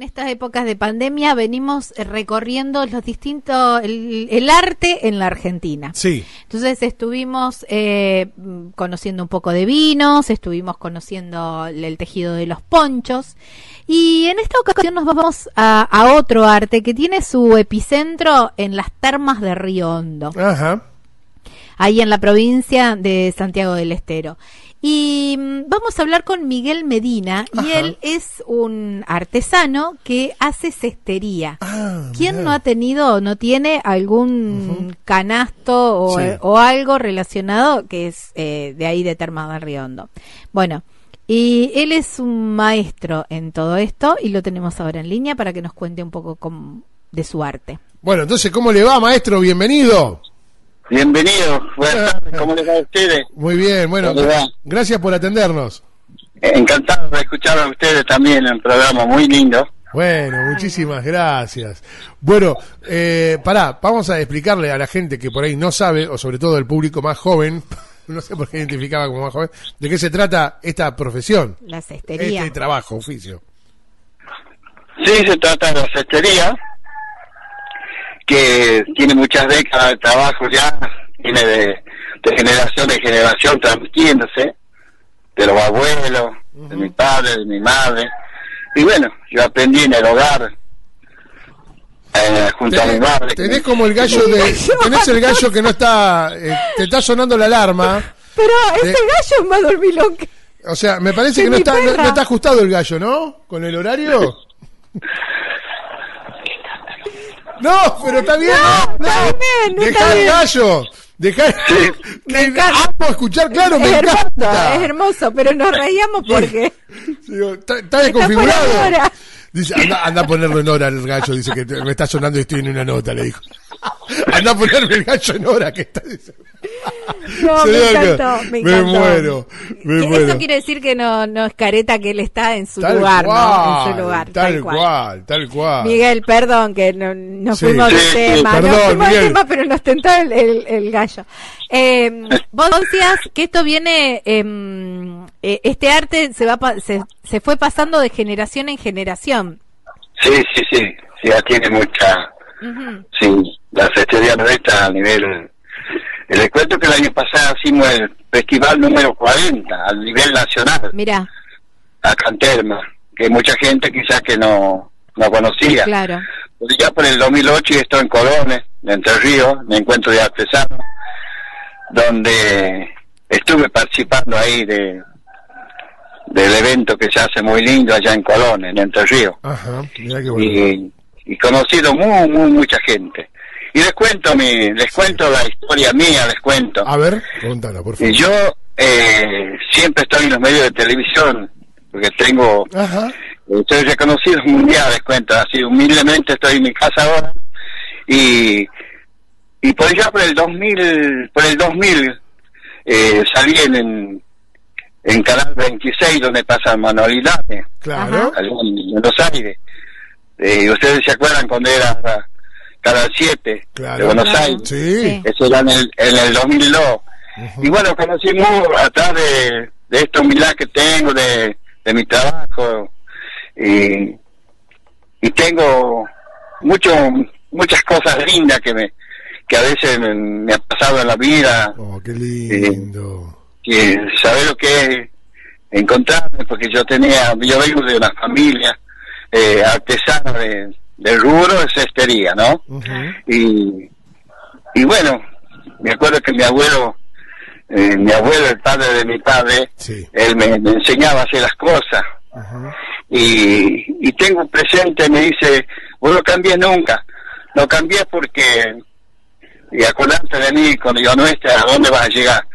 [0.00, 5.26] En estas épocas de pandemia venimos eh, recorriendo los distintos, el, el arte en la
[5.26, 5.90] Argentina.
[5.92, 6.24] Sí.
[6.44, 8.30] Entonces estuvimos eh,
[8.76, 13.36] conociendo un poco de vinos, estuvimos conociendo el, el tejido de los ponchos
[13.86, 18.76] y en esta ocasión nos vamos a, a otro arte que tiene su epicentro en
[18.76, 20.89] las termas de Río Hondo, Ajá.
[21.78, 24.36] Ahí en la provincia de Santiago del Estero.
[24.82, 30.72] Y mm, vamos a hablar con Miguel Medina y él es un artesano que hace
[30.72, 31.58] cestería.
[31.60, 36.24] Ah, ¿Quién no ha tenido o no tiene algún canasto o, Sí.
[36.40, 40.08] o algo relacionado que es eh, de ahí de Termas del Riondo?
[40.52, 40.82] Bueno,
[41.26, 45.52] y él es un maestro en todo esto y lo tenemos ahora en línea para
[45.52, 46.38] que nos cuente un poco
[47.12, 47.78] de su arte.
[48.02, 49.40] Bueno, entonces, ¿cómo le va, maestro?
[49.40, 50.22] Bienvenido.
[50.90, 53.22] Bienvenido, buenas tardes, ¿cómo les va a ustedes?
[53.34, 54.12] Muy bien, bueno,
[54.64, 55.84] gracias por atendernos.
[56.42, 59.66] Encantado de escuchar a ustedes también en un programa muy lindo.
[59.92, 61.82] Bueno, muchísimas gracias.
[62.20, 62.56] Bueno,
[62.88, 66.38] eh, pará, vamos a explicarle a la gente que por ahí no sabe, o sobre
[66.38, 67.62] todo el público más joven,
[68.08, 71.80] no sé por qué identificaba como más joven, de qué se trata esta profesión, La
[71.80, 72.40] cestería.
[72.40, 73.42] este trabajo, oficio.
[75.04, 76.54] Sí, se trata de la cestería,
[78.30, 80.78] que tiene muchas décadas de trabajo ya,
[81.20, 81.66] tiene de,
[82.22, 84.54] de generación en generación transmitiéndose,
[85.36, 88.08] de los abuelos, de mi padre, de mi madre.
[88.76, 90.52] Y bueno, yo aprendí en el hogar,
[92.14, 93.34] eh, junto a mi madre.
[93.34, 97.36] tenés como el gallo de, tenés el gallo que no está, eh, te está sonando
[97.36, 98.00] la alarma,
[98.36, 100.28] Pero ese gallo es más dormilón que...
[100.66, 103.38] o sea, me parece que no está, no, no está ajustado el gallo, ¿no?
[103.48, 104.36] Con el horario.
[107.60, 108.52] No, pero está bien.
[108.98, 110.26] No, está bien, Dejá está el bien.
[110.28, 110.84] gallo.
[111.18, 111.54] Dejá.
[112.26, 112.84] Me encanta.
[112.98, 114.74] Amo escuchar, claro, me es hermoso, encanta.
[114.74, 116.72] es hermoso, pero nos reíamos porque...
[117.28, 119.10] Está, está desconfigurado.
[119.52, 122.38] Dice, anda, anda a ponerlo en hora el gallo, dice que te- me está sonando
[122.38, 123.40] y estoy en una nota, le dijo.
[124.32, 126.44] Anda a ponerme el gallo en hora que está diciendo.
[127.42, 128.86] No, me encantó, me me encantó.
[128.98, 129.46] muero,
[129.84, 130.26] me Que muero.
[130.26, 133.24] Eso quiere decir que no, no es careta, que él está en su Tal lugar,
[133.24, 133.86] ¿no?
[133.86, 135.24] En su lugar, tal, cual.
[135.26, 135.84] tal cual.
[135.86, 137.66] Miguel, perdón, que no, nos Sí.
[137.66, 141.24] fuimos del tema, perdón, nos fuimos del tema, pero nos tentó el, el- el gallo.
[141.70, 142.10] Eh,
[142.50, 147.56] vos decías que esto viene, em, eh, este arte se va pa- se, se fue
[147.56, 149.60] pasando de generación en generación.
[150.20, 150.78] Sí, sí, sí,
[151.22, 152.30] sí, ya tiene mucha...
[152.62, 153.04] Ujú.
[153.18, 155.50] Sí, la cestería nuestra a nivel...
[156.36, 161.26] Les cuento que el año pasado hicimos el festival número 40 a nivel nacional, Mirá,
[162.02, 162.80] acá en Terma,
[163.16, 165.84] que mucha gente quizás que no, no conocía.
[165.84, 166.20] claro.
[166.58, 170.78] Pues ya por el 2008 estoy en Colones, en Entre Ríos, me encuentro de artesano,
[171.90, 172.88] donde
[173.28, 175.02] estuve participando ahí de
[176.26, 180.22] del evento que se hace muy lindo allá en Colones, en Entre Ríos Ajá, mirá
[180.22, 180.44] qué bueno.
[180.44, 180.92] y,
[181.24, 183.28] y conocido muy, muy, mucha gente.
[183.72, 186.86] Y les cuento mi, les cuento la historia mía, les cuento.
[186.86, 188.12] A ver, contala, por favor.
[188.12, 188.30] Yo
[188.76, 191.50] eh, siempre estoy en los medios de televisión,
[191.90, 193.12] porque tengo, Ajá,
[193.48, 197.32] estoy reconocido mundial, les cuento, así humildemente estoy en mi casa ahora.
[198.06, 198.66] Y,
[199.60, 202.20] y por allá por el 2000, por el 2000,
[202.86, 204.22] eh, salí en,
[205.04, 208.32] en, Canal 26, donde pasan manualidades claro.
[208.36, 209.56] en Buenos Aires.
[210.38, 212.28] Eh, ustedes se acuerdan cuando era
[212.80, 213.98] Canal 7 Claro.
[213.98, 214.44] de Buenos Claro.
[214.46, 214.68] Aires.
[214.68, 215.22] Sí.
[215.24, 216.82] Eso era en el, en el 2002.
[217.62, 218.48] Y bueno, conocimos
[218.78, 222.92] atrás de, de esta humildad que tengo, de, de mi trabajo.
[223.56, 224.14] Y,
[225.22, 226.06] y tengo
[226.62, 226.90] mucho,
[227.50, 228.92] muchas cosas lindas que me
[229.48, 231.74] que a veces me, me ha pasado en la vida.
[231.76, 233.36] Oh, qué lindo.
[233.62, 235.08] que saber lo que es
[235.72, 238.78] encontrarme, porque yo tenía, yo vengo de una familia
[239.32, 242.62] eh, artesana de, de rubro de cestería, ¿no?
[243.26, 243.88] Y,
[244.74, 245.20] y bueno,
[245.80, 246.94] me acuerdo que mi abuelo,
[247.70, 250.06] eh, mi abuelo, el padre de mi padre, Sí.
[250.12, 252.02] él me, me enseñaba a hacer las cosas.
[253.08, 255.66] Y, y tengo presente, me dice,
[255.98, 257.04] vos no cambies nunca,
[257.56, 258.76] no cambies porque,
[259.72, 262.46] y acordate de mí cuando yo no esté, ¿a dónde vas a llegar?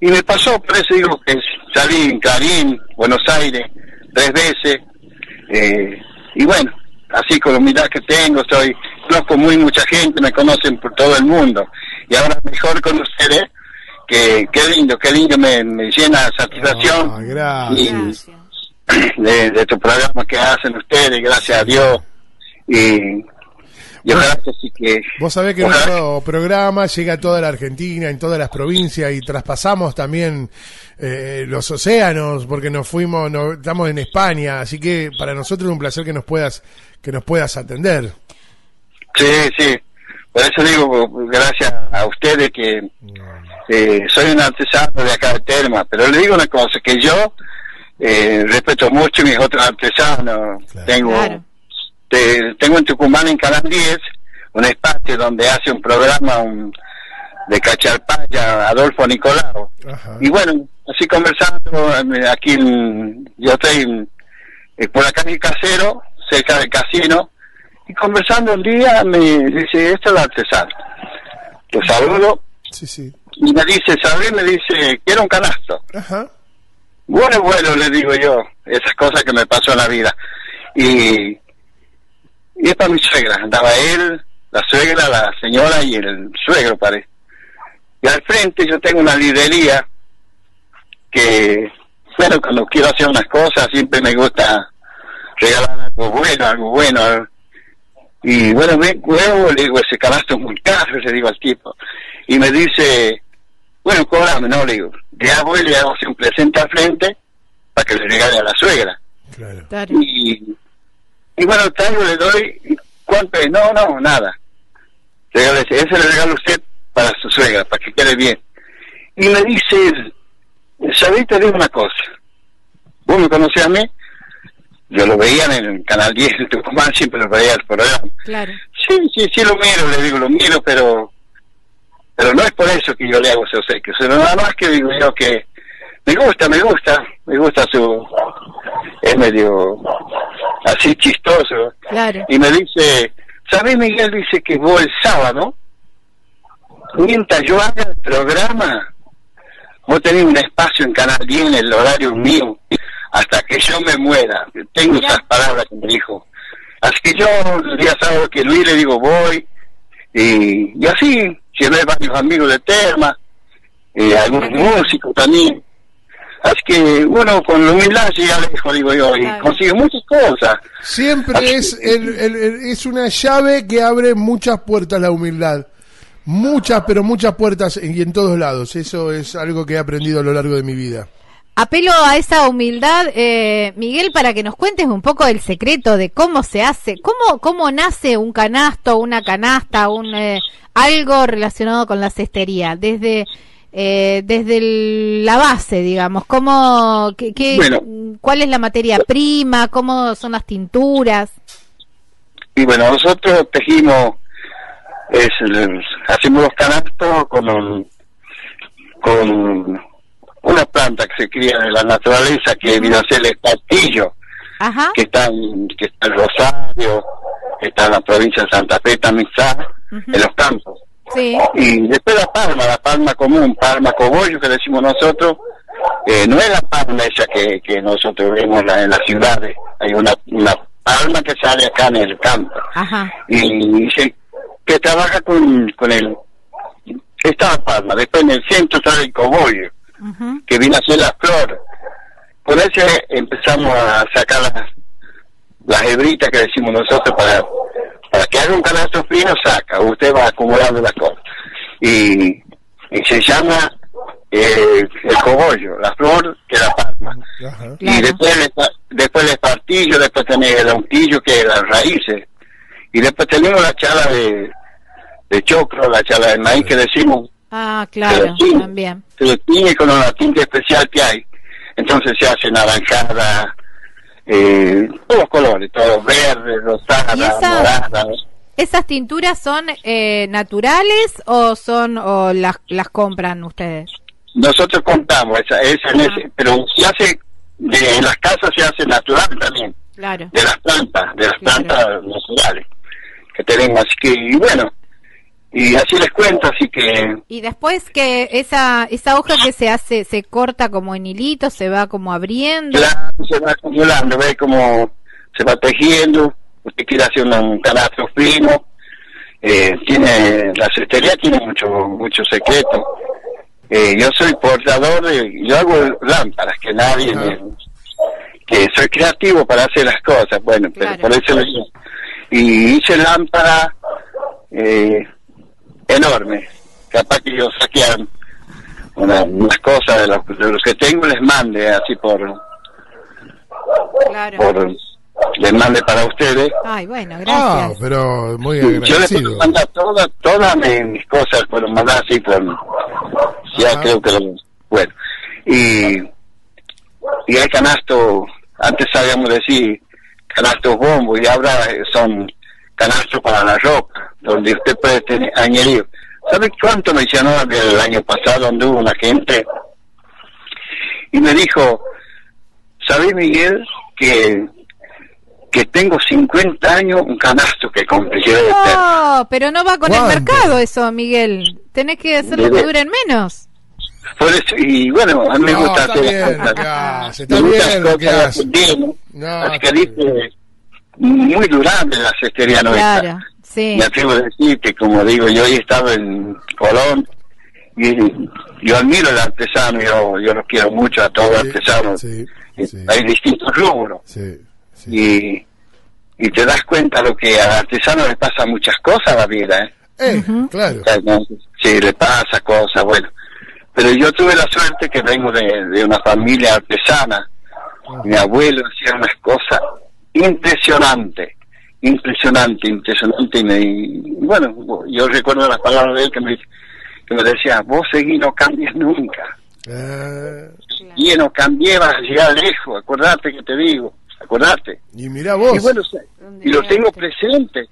[0.00, 1.34] Y me pasó, por eso digo que
[1.74, 3.62] salí en Clarín, Buenos Aires,
[4.14, 4.78] tres veces,
[5.48, 6.00] eh,
[6.36, 6.70] y bueno,
[7.14, 8.74] así con la humildad que tengo, soy,
[9.08, 11.66] conozco muy mucha gente, me conocen por todo el mundo,
[12.08, 13.44] y ahora mejor con ustedes,
[14.06, 17.10] que qué lindo, qué lindo, me, me llena de satisfacción.
[17.10, 18.26] Ah, gracias.
[18.86, 19.16] Gracias.
[19.16, 21.98] de, de tu programa que hacen ustedes, gracias a Dios.
[22.68, 23.24] Y,
[24.04, 25.00] Y ojalá que sí que...
[25.18, 29.10] Vos sabés que ojalá nuestro programa llega a toda la Argentina, en todas las provincias
[29.12, 30.50] y traspasamos también
[30.98, 35.72] eh, los océanos porque nos fuimos, no, estamos en España, así que para nosotros es
[35.72, 36.62] un placer que nos puedas
[37.00, 38.12] que nos puedas atender.
[39.14, 39.76] Sí, sí.
[40.32, 42.82] Por eso digo, gracias a ustedes que
[43.68, 47.32] eh, soy un artesano de acá de Terma, pero le digo una cosa, que yo
[48.00, 50.64] eh, respeto mucho a mis otros artesanos.
[50.72, 50.86] Claro.
[50.86, 51.44] Tengo Claro.
[52.14, 53.98] Te- tengo en Tucumán, en Canal 10,
[54.52, 56.72] un espacio donde hace un programa un,
[57.48, 59.70] de Cacharpaya, Adolfo Nicolau.
[59.92, 60.16] Ajá.
[60.20, 64.08] Y bueno, así conversando, eh, aquí en- yo estoy en-
[64.76, 67.30] eh, por la calle Casero, cerca del casino,
[67.88, 70.70] y conversando un día me dice, esto es la artesano.
[71.72, 73.12] Lo saludo Sí, sí.
[73.36, 74.32] y me dice, ¿sabes?
[74.32, 75.80] Me dice, quiero un canasto.
[75.94, 76.28] Ajá.
[77.06, 80.16] Bueno, bueno, le digo yo, esas cosas que me pasó en la vida.
[80.74, 81.38] Y,
[82.64, 87.06] y es para mi suegra, andaba él, la suegra, la señora y el suegro, parece.
[88.00, 89.86] Y al frente yo tengo una librería
[91.10, 91.70] que,
[92.16, 94.66] bueno, cuando quiero hacer unas cosas siempre me gusta
[95.38, 97.28] regalar algo bueno, algo bueno.
[98.22, 101.76] Y bueno, ven, huevo, le digo, ese canasto es muy caro, le digo al tipo.
[102.28, 103.22] Y me dice,
[103.82, 107.14] bueno, cóbrame, no, le digo, ya voy, le hago un presente al frente
[107.74, 108.98] para que le regale a la suegra.
[109.36, 109.66] Claro.
[109.68, 110.00] Claro.
[110.00, 110.56] Y,
[111.36, 113.50] y bueno, traigo, le doy, ¿y ¿cuánto es?
[113.50, 114.38] No, no, nada.
[115.32, 116.60] Regálese, ese le regalo a usted
[116.92, 118.38] para su suegra, para que quede bien.
[119.16, 120.14] Y me dice, él,
[120.92, 121.26] ¿sabés?
[121.26, 121.94] Te digo una cosa.
[123.04, 123.80] Vos me conocés a mí,
[124.88, 128.04] yo lo veía en el Canal 10 de Tucumán, siempre lo veía el programa.
[128.24, 128.52] Claro.
[128.88, 131.10] Sí, sí, sí lo miro, le digo, lo miro, pero
[132.16, 134.68] pero no es por eso que yo le hago ese obsequio, sino nada más que
[134.68, 135.46] digo yo que
[136.06, 138.06] me gusta, me gusta, me gusta su...
[139.02, 139.78] es medio
[140.76, 141.74] así chistoso.
[141.80, 142.24] Claro.
[142.28, 143.12] Y me dice,
[143.50, 144.10] ¿sabes Miguel?
[144.10, 145.54] Dice que vos el sábado,
[146.94, 148.94] mientras yo haga el programa,
[149.86, 152.58] vos tenés un espacio en Canal 10 en el horario mío,
[153.12, 154.46] hasta que yo me muera.
[154.72, 155.08] Tengo Mirá.
[155.08, 156.26] esas palabras que me dijo.
[156.80, 157.26] Así que yo
[157.64, 159.46] el día sábado que Luis le digo voy,
[160.12, 163.16] y, y así, llevé varios amigos de Terma,
[163.94, 165.62] eh, algunos músicos también.
[166.44, 169.42] Así que, bueno, con la humildad llega lejos, digo yo, y Claro.
[169.44, 170.56] consigue muchas cosas.
[170.82, 175.66] Siempre Así- es, el, el- el- es una llave que abre muchas puertas la humildad.
[176.26, 178.76] Muchas, pero muchas puertas y en todos lados.
[178.76, 181.08] Eso es algo que he aprendido a lo largo de mi vida.
[181.56, 186.10] Apelo a esa humildad, eh, Miguel, para que nos cuentes un poco el secreto de
[186.10, 190.40] cómo se hace, cómo, cómo nace un canasto, una canasta, un eh,
[190.74, 193.24] algo relacionado con la cestería, desde
[193.76, 197.80] eh, desde el- la base, digamos, cómo, qué, qué- Bueno.
[198.20, 201.32] cuál es la materia prima, cómo son las tinturas.
[202.54, 204.12] Y bueno, nosotros tejimos,
[205.10, 205.28] es,
[206.08, 207.86] hacemos los canastos con
[209.02, 209.80] con
[210.42, 214.14] una planta que se cría en la naturaleza que viene a ser el castillo,
[214.60, 217.04] Ajá, que está en, que está en Rosario,
[217.60, 220.02] que está en la provincia de Santa Fe, también está Ujú.
[220.06, 220.80] en los campos.
[221.14, 225.36] Sí, Y después la palma, la palma común, palma cogollo que decimos nosotros,
[226.06, 229.56] eh, no es la palma esa que, que nosotros vemos en, la- en las ciudades,
[229.80, 232.52] hay una, una palma que sale acá en el campo.
[232.74, 234.14] Ajá, y dice
[234.64, 236.16] que trabaja con, con el
[237.22, 239.70] esta palma, después en el centro está el cogollo,
[240.46, 241.58] que viene a ser la flor.
[242.42, 244.64] Con ese empezamos a sacar las,
[245.66, 247.42] las hebritas que decimos nosotros para
[248.34, 251.18] que haga un canasto fino, saca, usted va acumulando las cosas.
[251.80, 252.42] Y,
[252.90, 253.70] y se llama
[254.32, 257.16] eh, el cogollo, la flor que la palma.
[257.46, 257.66] Ajá.
[257.78, 258.02] Y Claro.
[258.02, 258.52] después el,
[258.90, 262.24] después el espartillo, después tenés el unquillo, que es las raíces.
[262.92, 264.50] Y después tenemos la chala de,
[265.30, 270.10] de choclo, la chala de maíz que decimos, ah, claro, también, se tiñe con una
[270.12, 271.24] tinta especial que hay.
[271.76, 273.54] Entonces se hace naranjada,
[274.26, 278.06] eh, todos los colores, todos verdes, rosada, ¿Y esa- morada.
[278.56, 283.90] ¿Esas tinturas son eh, naturales o son o las, las compran ustedes?
[284.34, 287.18] Nosotros contamos, esa, esa ese, pero se hace,
[287.58, 289.74] de, en las casas se hace natural también.
[289.96, 290.28] Claro.
[290.32, 291.64] de las plantas, de las Claro.
[291.64, 292.66] plantas naturales
[293.36, 293.80] que tenemos.
[293.80, 294.72] Así que, y bueno,
[295.54, 300.04] y así les cuento, así que Y después que esa esa hoja que se hace
[300.04, 302.78] se corta como en hilitos, se va como abriendo.
[302.78, 304.90] claro, se va acumulando, ve cómo
[305.36, 306.32] se va tejiendo,
[306.64, 308.66] usted quiere hacer un canastro fino,
[309.42, 312.84] eh, tiene, la cestería tiene mucho, mucho secreto.
[313.70, 317.38] Eh, yo soy portador de, yo hago lámparas, que nadie me,
[318.46, 320.96] que soy creativo para hacer las cosas, bueno, Claro.
[320.96, 321.66] pero por eso digo.
[322.30, 323.74] Y hice lámpara
[324.50, 325.06] eh,
[325.88, 326.48] enorme.
[326.88, 327.80] Capaz que yo saque
[328.96, 332.20] una- unas cosas de los, de los que tengo les mande así por,
[334.08, 334.38] Claro.
[334.38, 334.70] por
[335.38, 336.50] les mande para ustedes.
[336.64, 337.78] Ay, bueno, Ah, gracias.
[337.80, 339.36] pero muy Yo les puedo agradecido.
[339.38, 342.44] mandar todas, todas mis, cosas, puedo mandar así por,
[343.58, 344.34] ya creo que lo,
[344.70, 344.92] bueno.
[345.46, 345.96] Y,
[347.26, 348.26] y hay canasto,
[348.58, 349.80] antes sabíamos decir
[350.28, 351.52] canastos bombo y ahora
[351.92, 352.26] son
[352.74, 355.86] canastos para la ropa, donde usted puede tener añadido.
[356.30, 359.44] ¿Sabe cuánto me llenó el año pasado donde hubo una gente?
[361.12, 361.80] Y me dijo,
[362.86, 363.64] ¿sabe Miguel
[363.96, 364.46] que
[365.52, 368.20] que tengo 50 años un canasto que compré?
[368.50, 371.60] No, pero no va con el mercado eso, Miguel.
[371.72, 373.48] Tenés que hacerlo que duren menos.
[374.18, 378.38] Por eso, y bueno, a mí me No, gusta hacer las lo cosas.
[378.38, 380.32] así que dice,
[380.98, 383.00] muy durable la cestería nuestra.
[383.00, 383.76] Claro, sí.
[383.78, 387.08] Me atrevo a decir que, como digo, yo he estado en Colón
[387.76, 387.96] y
[388.62, 392.00] yo admiro al artesano, yo, yo los quiero mucho a todos los Sí, artesanos.
[392.00, 392.24] sí,
[392.56, 392.78] Y sí.
[392.88, 394.38] Hay distintos rubros Sí,
[394.72, 394.90] sí.
[394.96, 395.46] y,
[396.26, 399.58] y te das cuenta lo que al artesano le pasa muchas cosas a la vida,
[399.64, 399.74] ¿eh?
[399.98, 400.82] Eh, claro.
[401.60, 403.08] Sí, le pasa cosas, bueno.
[403.74, 407.28] Pero yo tuve la suerte que vengo de, de una familia artesana.
[408.04, 409.60] Mi abuelo hacía unas cosas
[410.14, 411.30] impresionantes,
[411.82, 413.38] impresionante, impresionante.
[413.40, 414.54] Y, me, y bueno,
[414.88, 416.36] yo recuerdo las palabras de él que me,
[417.06, 419.22] que me decía, vos seguí, no cambies nunca.
[419.66, 420.48] Eh,
[420.96, 424.80] Y no cambié, vas a llegar lejos, acordate que te digo, acordate.
[424.94, 425.56] y mira vos.
[425.56, 425.82] Y bueno,
[426.42, 427.68] y lo tengo presente,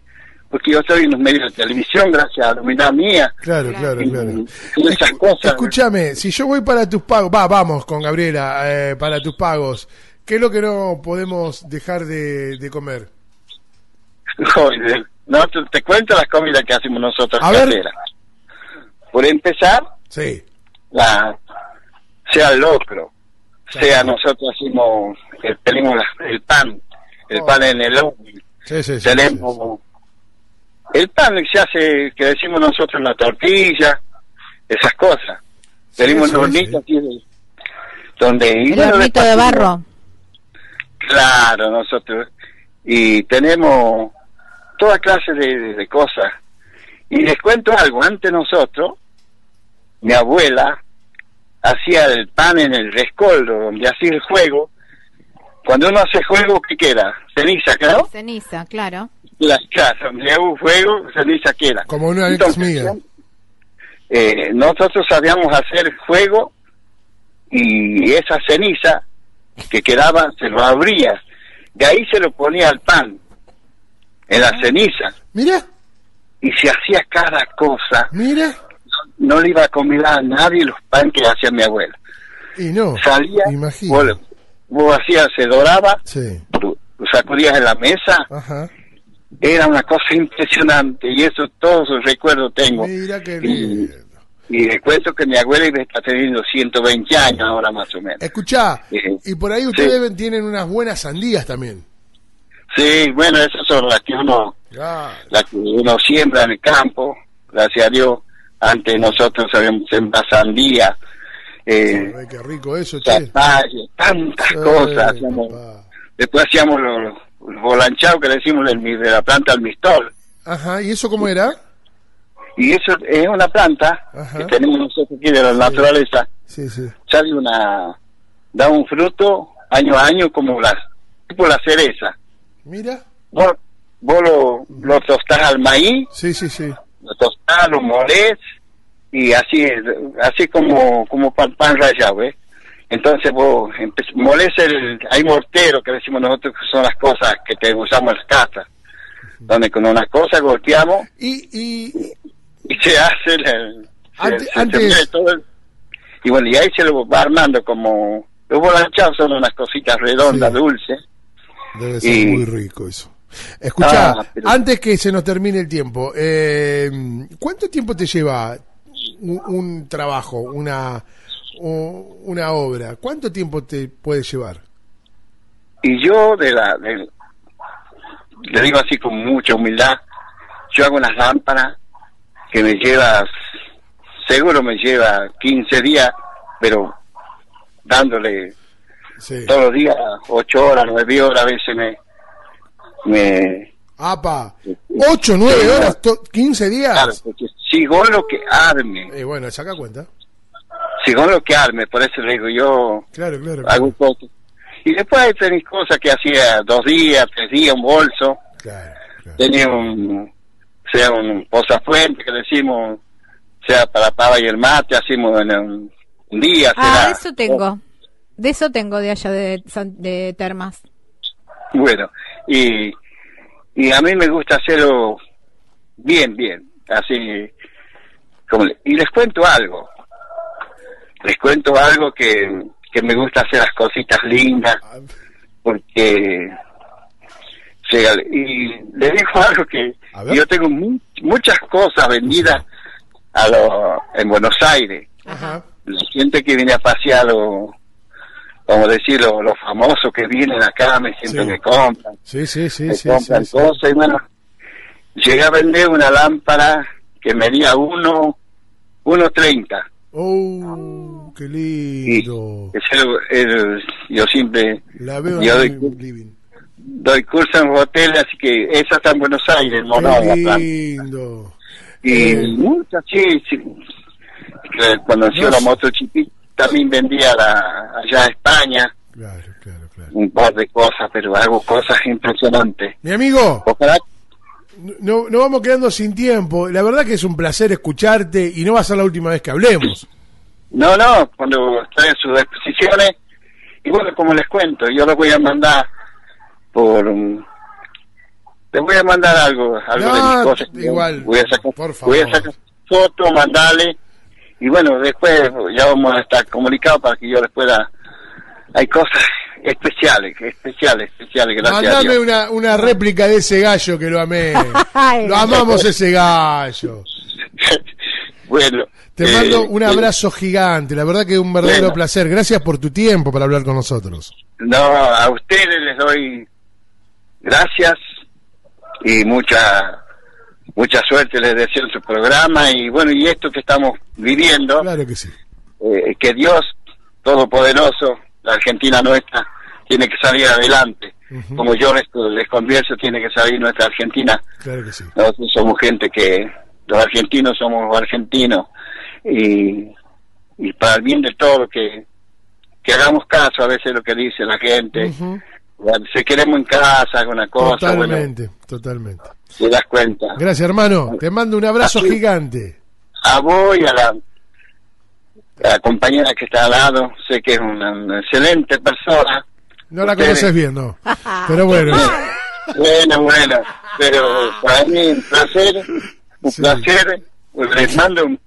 [0.51, 3.33] porque yo estoy en los medios de televisión gracias a la humildad mía.
[3.39, 4.31] Claro, claro, Y- claro.
[4.77, 5.45] y esas Escu- cosas.
[5.53, 9.87] Escúchame, si yo voy para tus pagos, va, vamos con Gabriela, eh, para tus pagos,
[10.25, 13.09] ¿qué es lo que no podemos dejar de, de comer?
[15.27, 17.83] No, te, te cuento las comidas que hacemos nosotros A ver.
[19.13, 20.43] Por empezar, Sí,
[20.91, 21.37] la,
[22.33, 23.13] sea el locro,
[23.71, 26.81] sea nosotros hacemos, el, tenemos la- el pan,
[27.29, 27.47] el Oh.
[27.47, 28.15] pan en el horno,
[28.65, 29.01] sí, sí.
[29.01, 29.81] sí, tenemos
[30.95, 34.01] el pan que se hace, que decimos nosotros la tortilla,
[34.69, 35.39] esas cosas.
[35.91, 36.77] Sí, tenemos sí, un hornito sí.
[36.77, 37.23] aquí de-
[38.19, 38.73] donde...
[38.77, 39.83] bueno, hornito de tenemos- barro.
[41.09, 42.29] Claro, nosotros.
[42.85, 44.11] Y tenemos
[44.79, 46.33] toda clase de, de- de cosas.
[47.11, 48.93] Y les cuento algo, antes nosotros,
[50.01, 50.83] mi abuela
[51.63, 54.71] hacía el pan en el rescoldo, donde hacía el juego.
[55.65, 57.15] Cuando uno hace juego, ¿qué queda?
[57.37, 58.07] Ceniza, claro.
[58.11, 59.11] Ceniza, claro.
[59.39, 61.85] La casa, donde un juego, ceniza queda.
[61.87, 62.93] Como una ex Entonces, mía.
[64.11, 66.53] eh, nosotros sabíamos hacer fuego
[67.51, 69.03] y esa ceniza
[69.71, 71.21] que quedaba se lo abría.
[71.75, 73.19] De ahí se lo ponía al pan,
[74.29, 75.65] en la ceniza, Mira,
[76.41, 78.09] y se hacía cada cosa.
[78.13, 78.55] mira,
[79.19, 81.97] No le iba a comer a nadie los pan que hacía mi abuela.
[82.59, 83.95] y no, Salía, imagino.
[83.95, 84.19] vos,
[84.69, 88.69] vos hacías, se doraba, Sí, tú- tú sacudías en la mesa, ajá.
[89.41, 92.87] era una cosa impresionante, y eso todos los recuerdos tengo.
[92.87, 93.95] Mira qué lindo.
[94.49, 98.21] Y les cuento que mi abuela está teniendo 120 años ahora más o menos.
[98.21, 98.83] Escuchá,
[99.25, 101.85] y por ahí ustedes tienen unas buenas sandías también.
[102.77, 107.17] Sí, bueno, esas son las que uno, las que uno siembra en el campo,
[107.51, 108.19] gracias a Dios.
[108.61, 110.97] Antes nosotros sabíamos sembrar sandía,
[111.67, 113.27] eh, ay, qué rico eso, che.
[113.27, 113.65] tantas
[113.99, 114.33] Ay,
[114.63, 115.13] cosas.
[115.13, 115.49] hacíamos.
[116.17, 117.15] Después hacíamos los,
[117.49, 120.13] los volanchados que decimos del mi- de la planta del mistol.
[120.45, 121.53] Ajá, ¿y eso cómo era?
[122.57, 124.39] Y eso es una planta Ajá.
[124.39, 126.29] que tenemos nosotros aquí de la naturaleza.
[126.47, 126.83] Sí, sí.
[127.11, 127.97] Sale una,
[128.53, 130.77] da un fruto año a año como la,
[131.29, 132.17] tipo la cereza.
[132.65, 133.53] Mira, Vos,
[134.01, 136.69] vos lo, lo tostás al maíz, sí, sí, sí.
[137.03, 138.35] lo tostás, lo molés
[139.11, 139.67] y así,
[140.21, 142.35] así como, como pan, pan rallado, ¿ves?
[142.91, 143.71] Entonces vos
[144.15, 148.19] molés el, hay mortero que decimos nosotros que son las cosas que te usamos en
[148.19, 148.67] las casas,
[149.39, 151.93] donde con una cosa golpeamos Y, y,
[152.69, 153.43] y se hace el,
[153.85, 153.89] se-
[154.19, 155.45] Ante- se- se antes- todo el-
[156.25, 160.53] y bueno, y ahí se lo va armando como, los volanchados son unas cositas redondas,
[160.53, 160.59] Sí.
[160.59, 161.09] dulces,
[161.81, 163.11] debe ser Y- muy rico eso.
[163.59, 166.91] Escucha, Ah, pero- antes que se nos termine el tiempo, eh,
[167.39, 168.57] ¿cuánto tiempo te lleva
[169.21, 171.03] un, un trabajo, una,
[171.61, 172.97] una obra?
[172.97, 174.61] ¿Cuánto tiempo te puede llevar?
[175.83, 177.09] Y yo, de la, de-
[178.45, 179.95] le digo así con mucha humildad,
[180.75, 181.77] yo hago unas lámparas
[182.53, 183.25] que me lleva,
[184.29, 186.11] seguro me lleva 15 días,
[186.61, 186.95] pero
[187.85, 188.53] dándole
[189.19, 189.47] Sí.
[189.47, 189.97] todos los días
[190.29, 191.97] 8 horas, 9 horas, a veces me,
[193.07, 194.55] me, Apa,
[195.11, 196.93] 8, 9 horas, to- 15 días.
[196.93, 200.07] Claro, porque sigo lo que arme, Y bueno, saca cuenta.
[201.05, 203.63] sigo lo que arme, por eso le digo yo, Claro, claro.
[203.69, 204.29] hago cosas.
[204.85, 208.93] Y después hay tenis cosas que hacía dos días, tres días, un bolso, Claro,
[209.23, 209.37] claro.
[209.39, 210.32] tenía un,
[210.93, 212.99] sea un posafuente que decimos,
[213.67, 215.93] sea para pava y el mate, hacemos en un,
[216.31, 216.73] un día.
[216.77, 217.79] Ah, será- de eso tengo.
[218.37, 220.83] De eso tengo de allá de, de Termas.
[221.75, 222.11] Bueno,
[222.49, 222.93] y,
[223.75, 225.17] y a mí me gusta hacerlo
[225.97, 227.51] bien, bien, así
[228.51, 229.89] como le- y les cuento algo,
[231.25, 234.77] les cuento algo que, que me gusta hacer las cositas lindas,
[235.63, 236.51] porque
[237.97, 239.95] sea, y le digo algo que
[240.35, 242.65] yo tengo mu- muchas cosas vendidas
[243.33, 245.65] a lo, en Buenos Aires, Ajá.
[245.87, 247.71] la gente que viene a pasear lo,
[248.67, 251.35] como decirlo, los famosos que vienen acá me Sí.
[251.39, 253.09] me compran, Sí, sí, sí, me sí.
[253.09, 253.57] compran sí, sí.
[253.59, 254.19] cosas y bueno,
[255.15, 256.87] llegué a vender una lámpara
[257.21, 258.37] que medía uno,
[259.05, 259.83] 1.30
[260.15, 262.71] Oh, qué lindo.
[262.75, 266.33] ese el- el- yo siempre La veo yo en mi living.
[266.85, 270.59] Doy curso en hotel, así que esa está en Buenos Aires, atrás.
[270.61, 271.53] lindo.
[272.03, 272.47] y Eh.
[272.57, 273.59] muchas, sí, sí.
[275.07, 275.65] Conoció No la sé.
[275.65, 278.95] MotoGP, también vendía la, allá a España.
[279.13, 280.11] Claro, claro, claro.
[280.15, 282.97] un par de cosas, pero hago cosas impresionantes.
[283.03, 283.99] Mi amigo, Ojalá,
[285.01, 286.69] no, no vamos quedando sin tiempo.
[286.71, 289.43] La verdad que es un placer escucharte y no va a ser la última vez
[289.43, 290.07] que hablemos.
[290.71, 293.11] no, no, cuando estoy en sus exposiciones,
[293.85, 295.85] y bueno, como les cuento, yo les voy a mandar
[296.73, 297.07] por...
[297.07, 297.45] um,
[298.73, 300.69] les voy a mandar algo, algo de mis cosas.
[300.75, 302.15] igual, voy a sacar, por favor.
[302.15, 302.55] voy a sacar
[302.89, 303.97] fotos, mandarle,
[304.61, 307.91] y bueno, después ya vamos a estar comunicados para que yo les pueda...
[308.75, 309.23] Hay cosas
[309.63, 312.23] especiales, especiales, especiales, gracias a Mandame Dios.
[312.23, 314.55] una, una réplica de ese gallo que lo amé.
[315.29, 317.05] Lo amamos ese gallo.
[318.49, 318.85] bueno.
[319.15, 320.97] Te eh, mando un eh, abrazo gigante.
[320.97, 321.95] La verdad que es un verdadero Bueno.
[321.95, 322.29] placer.
[322.29, 324.33] Gracias por tu tiempo para hablar con nosotros.
[324.59, 326.49] No, a ustedes les doy
[327.43, 327.95] gracias
[329.05, 329.99] y mucha
[330.75, 335.07] mucha suerte les deseo en su programa y bueno, y esto que estamos viviendo, Claro
[335.07, 335.29] que sí.
[335.81, 336.61] eh, que Dios
[337.23, 339.47] Todopoderoso, la Argentina nuestra,
[339.89, 341.15] tiene que salir adelante.
[341.57, 342.03] Como yo les,
[342.33, 344.39] les convierto, tiene que salir nuestra Argentina.
[344.59, 345.05] Claro que sí.
[345.17, 346.51] Nosotros somos gente que,
[346.89, 348.67] los argentinos somos argentinos
[349.25, 349.95] y,
[350.59, 352.05] y para el bien de todo que,
[352.83, 355.11] que hagamos caso a veces lo que dice la gente.
[356.15, 359.25] Si queremos en casa, alguna cosa, bueno, Totalmente, totalmente.
[359.59, 360.27] te das cuenta.
[360.39, 361.17] Gracias, hermano.
[361.19, 362.11] Te mando un abrazo Así.
[362.11, 362.81] gigante.
[363.25, 364.09] A vos y a la,
[365.65, 369.45] a la compañera que está al lado, sé que es una, una excelente persona.
[369.91, 370.29] No la Ustedes.
[370.31, 370.97] conoces bien, ¿no?
[371.49, 371.97] Pero bueno.
[372.77, 373.61] Bueno, bueno,
[373.99, 375.85] pero para mí un placer,
[376.43, 376.63] un Sí.
[376.63, 377.23] placer.
[377.77, 378.39] Les mando un,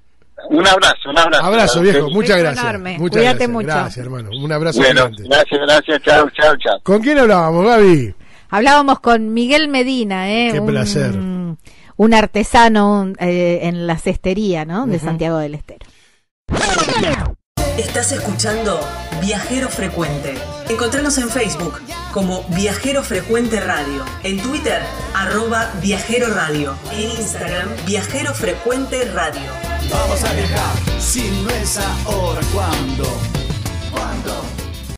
[0.50, 1.44] un abrazo, un abrazo.
[1.44, 2.10] Abrazo, viejo.
[2.10, 2.66] Muchas gracias.
[2.74, 3.50] Muchas Cuídate gracias.
[3.50, 3.68] mucho.
[3.68, 4.30] Gracias, hermano.
[4.32, 5.24] Un abrazo Bueno, gigante.
[5.24, 6.80] gracias, gracias, chao, chao, chao.
[6.84, 8.16] ¿Con quién hablábamos, Gaby?
[8.50, 10.50] Hablábamos con Miguel Medina, ¿eh?
[10.52, 11.12] Qué un, placer.
[11.98, 14.86] Un artesano un, eh, en la cestería, ¿no?
[14.86, 15.86] De Santiago del Estero.
[17.78, 18.80] Estás escuchando
[19.22, 20.36] Viajero Frecuente.
[20.70, 21.82] Encontranos en Facebook
[22.14, 24.82] como Viajero Frecuente Radio, en Twitter
[25.14, 29.75] arroba Viajero Radio, en Instagram Viajero Frecuente Radio.
[29.90, 33.06] Vamos a viajar, si no es ahora, ¿cuándo?
[33.92, 34.55] ¿Cuándo?